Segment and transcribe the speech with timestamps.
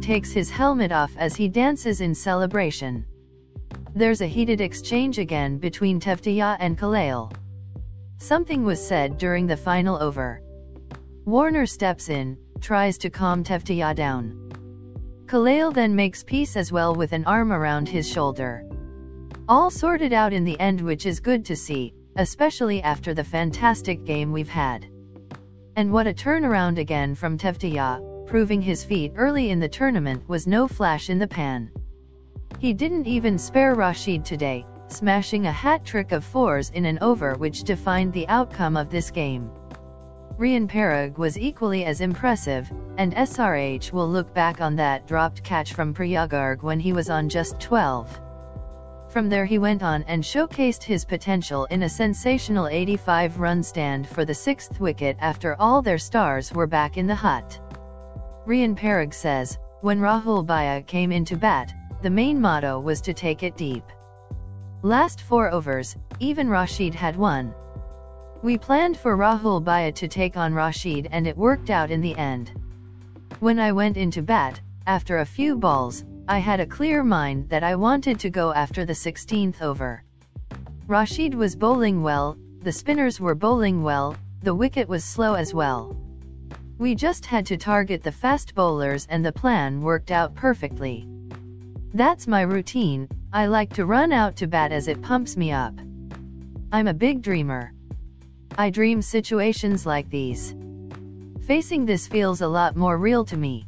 [0.00, 3.04] Takes his helmet off as he dances in celebration.
[3.94, 7.32] There's a heated exchange again between Tewatia and Khaleel.
[8.18, 10.42] Something was said during the final over.
[11.24, 14.50] Warner steps in, tries to calm Tewatia down.
[15.26, 18.64] Khaleel then makes peace as well with an arm around his shoulder.
[19.48, 24.04] All sorted out in the end which is good to see, especially after the fantastic
[24.04, 24.86] game we've had.
[25.76, 30.46] And what a turnaround again from Tewatia, proving his feet early in the tournament was
[30.46, 31.70] no flash in the pan.
[32.58, 37.34] He didn't even spare Rashid today, smashing a hat trick of fours in an over
[37.34, 39.50] which defined the outcome of this game.
[40.38, 45.74] Riyan Parag was equally as impressive, and SRH will look back on that dropped catch
[45.74, 48.18] from Priyam Garg when he was on just 12.
[49.10, 54.24] From there he went on and showcased his potential in a sensational 85-run stand for
[54.24, 57.60] the sixth wicket after all their stars were back in the hut.
[58.44, 63.44] Riyan Parag says, when Rahul Bhaiya came into bat, the main motto was to take
[63.44, 63.84] it deep.
[64.82, 67.54] Last four overs, even Rashid had one.
[68.42, 72.16] We planned for Rahul Bhaiya to take on Rashid and it worked out in the
[72.16, 72.50] end.
[73.38, 77.62] When I went into bat, after a few balls, I had a clear mind that
[77.62, 80.02] I wanted to go after the 16th over.
[80.88, 85.96] Rashid was bowling well, the spinners were bowling well, the wicket was slow as well.
[86.82, 91.06] We just had to target the fast bowlers and the plan worked out perfectly.
[91.94, 95.74] That's my routine, I like to run out to bat as it pumps me up.
[96.72, 97.72] I'm a big dreamer.
[98.58, 100.56] I dream situations like these.
[101.46, 103.64] Facing this feels a lot more real to me.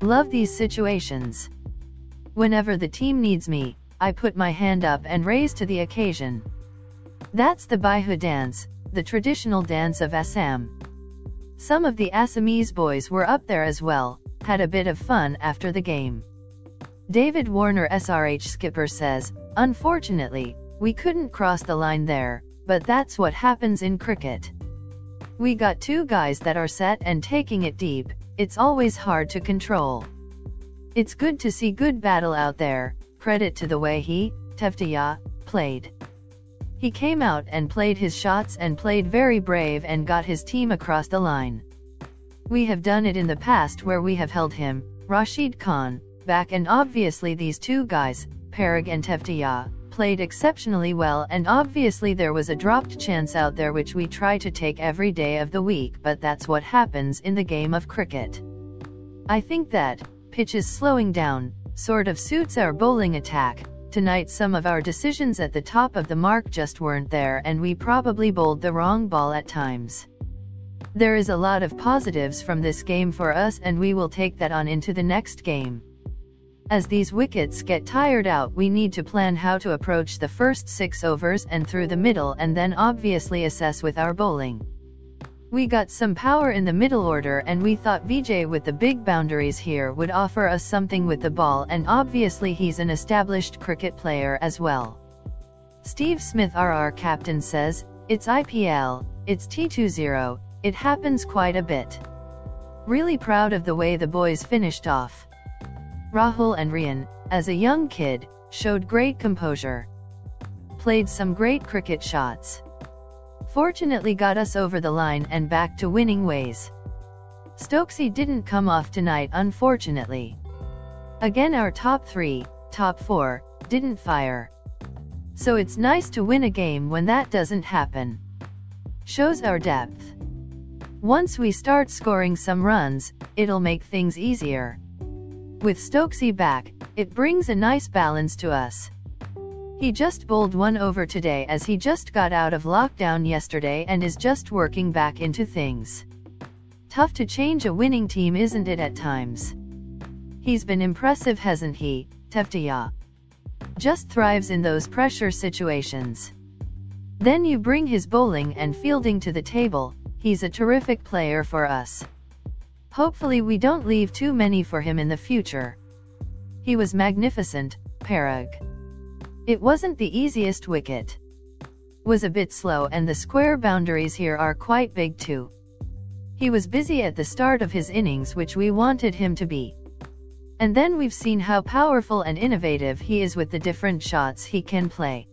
[0.00, 1.50] Love these situations.
[2.32, 6.42] Whenever the team needs me, I put my hand up and raise to the occasion.
[7.34, 10.78] That's the Bihu dance, the traditional dance of Assam.
[11.62, 15.36] Some of the Assamese boys were up there as well, had a bit of fun
[15.40, 16.24] after the game.
[17.08, 23.32] David Warner SRH skipper says, Unfortunately, we couldn't cross the line there, but that's what
[23.32, 24.50] happens in cricket.
[25.38, 29.40] We got two guys that are set and taking it deep, it's always hard to
[29.40, 30.04] control.
[30.96, 35.92] It's good to see good battle out there, credit to the way he, Tewatia, played.
[36.82, 40.72] He came out and played his shots and played very brave and got his team
[40.72, 41.62] across the line.
[42.48, 46.50] We have done it in the past where we have held him, Rashid Khan, back
[46.50, 52.48] and obviously these two guys, Parag and Tewatia, played exceptionally well and obviously there was
[52.48, 56.02] a dropped chance out there which we try to take every day of the week
[56.02, 58.42] but that's what happens in the game of cricket.
[59.28, 64.54] I think that, pitch is slowing down, sort of suits our bowling attack, tonight some
[64.54, 68.30] of our decisions at the top of the mark just weren't there and we probably
[68.30, 70.06] bowled the wrong ball at times.
[70.94, 74.38] There is a lot of positives from this game for us and we will take
[74.38, 75.82] that on into the next game.
[76.70, 80.70] As these wickets get tired out we need to plan how to approach the first
[80.70, 84.66] six overs and through the middle and then obviously assess with our bowling.
[85.52, 89.04] We got some power in the middle order and we thought Vijay with the big
[89.04, 93.94] boundaries here would offer us something with the ball and obviously he's an established cricket
[93.94, 94.96] player as well.
[95.82, 102.00] Steve Smith RR captain says, it's IPL, it's T20, it happens quite a bit.
[102.86, 105.28] Really proud of the way the boys finished off.
[106.14, 109.86] Rahul and Riyan, as a young kid, showed great composure.
[110.78, 112.62] Played some great cricket shots.
[113.52, 116.72] Fortunately got us over the line and back to winning ways.
[117.56, 120.38] Stokesy didn't come off tonight unfortunately.
[121.20, 124.50] Again our top 3, top 4, didn't fire.
[125.34, 128.18] So it's nice to win a game when that doesn't happen.
[129.04, 130.14] Shows our depth.
[131.02, 134.78] Once we start scoring some runs, it'll make things easier.
[135.60, 138.90] With Stokesy back, it brings a nice balance to us.
[139.82, 144.04] He just bowled one over today as he just got out of lockdown yesterday and
[144.04, 146.06] is just working back into things.
[146.88, 149.56] Tough to change a winning team isn't it at times?
[150.40, 152.92] He's been impressive hasn't he, Tewatia?
[153.76, 156.32] Just thrives in those pressure situations.
[157.18, 161.66] Then you bring his bowling and fielding to the table, he's a terrific player for
[161.66, 162.04] us.
[162.92, 165.76] Hopefully we don't leave too many for him in the future.
[166.62, 168.46] He was magnificent, Parag.
[169.44, 171.18] It wasn't the easiest wicket.
[172.04, 175.50] Was a bit slow and the square boundaries here are quite big too.
[176.36, 179.74] He was busy at the start of his innings which we wanted him to be.
[180.60, 184.62] And then we've seen how powerful and innovative he is with the different shots he
[184.62, 185.26] can play.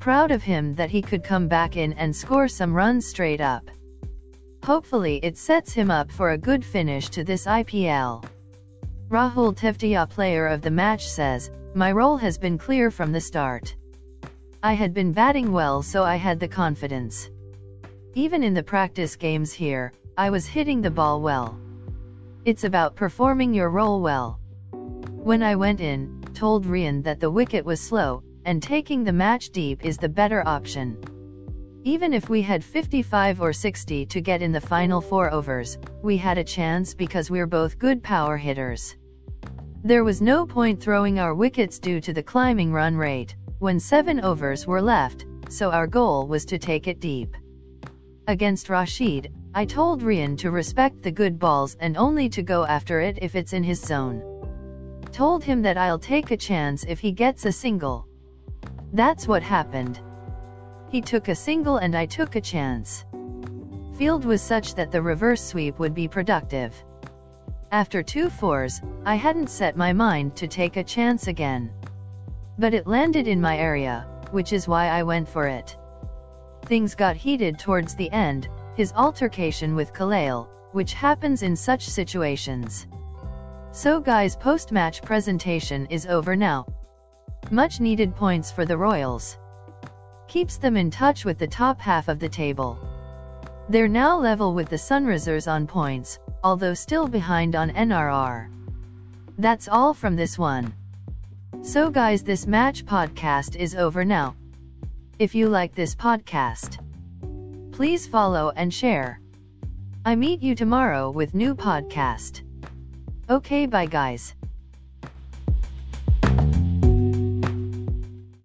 [0.00, 3.70] Proud of him that he could come back in and score some runs straight up.
[4.64, 8.22] Hopefully it sets him up for a good finish to this IPL.
[9.08, 13.74] Rahul Tewatia player of the match says, my role has been clear from the start.
[14.62, 17.28] I had been batting well so I had the confidence.
[18.14, 21.58] Even in the practice games here, I was hitting the ball well.
[22.44, 24.38] It's about performing your role well.
[24.70, 29.50] When I went in, told Riyan that the wicket was slow, and taking the match
[29.50, 30.96] deep is the better option.
[31.82, 36.18] Even if we had 55 or 60 to get in the final four overs, we
[36.18, 38.94] had a chance because we're both good power hitters.
[39.86, 44.18] There was no point throwing our wickets due to the climbing run rate, when seven
[44.24, 47.36] overs were left, so our goal was to take it deep.
[48.26, 52.98] Against Rashid, I told Riyan to respect the good balls and only to go after
[53.02, 54.22] it if it's in his zone.
[55.12, 58.08] Told him that I'll take a chance if he gets a single.
[58.94, 60.00] That's what happened.
[60.88, 63.04] He took a single and I took a chance.
[63.98, 66.72] Field was such that the reverse sweep would be productive.
[67.72, 71.70] After two fours, I hadn't set my mind to take a chance again.
[72.58, 75.76] But it landed in my area, which is why I went for it.
[76.62, 82.86] Things got heated towards the end, his altercation with Khaleel, which happens in such situations.
[83.72, 86.66] So guys post-match presentation is over now.
[87.50, 89.36] Much needed points for the Royals
[90.26, 92.78] keeps them in touch with the top half of the table.
[93.68, 98.48] They're now level with the Sunrisers on points, although still behind on NRR.
[99.38, 100.74] That's all from this one.
[101.62, 104.36] So guys this match podcast is over now.
[105.18, 106.78] If you like this podcast,
[107.72, 109.20] please follow and share.
[110.04, 112.42] I meet you tomorrow with new podcast.
[113.30, 114.34] Okay bye guys.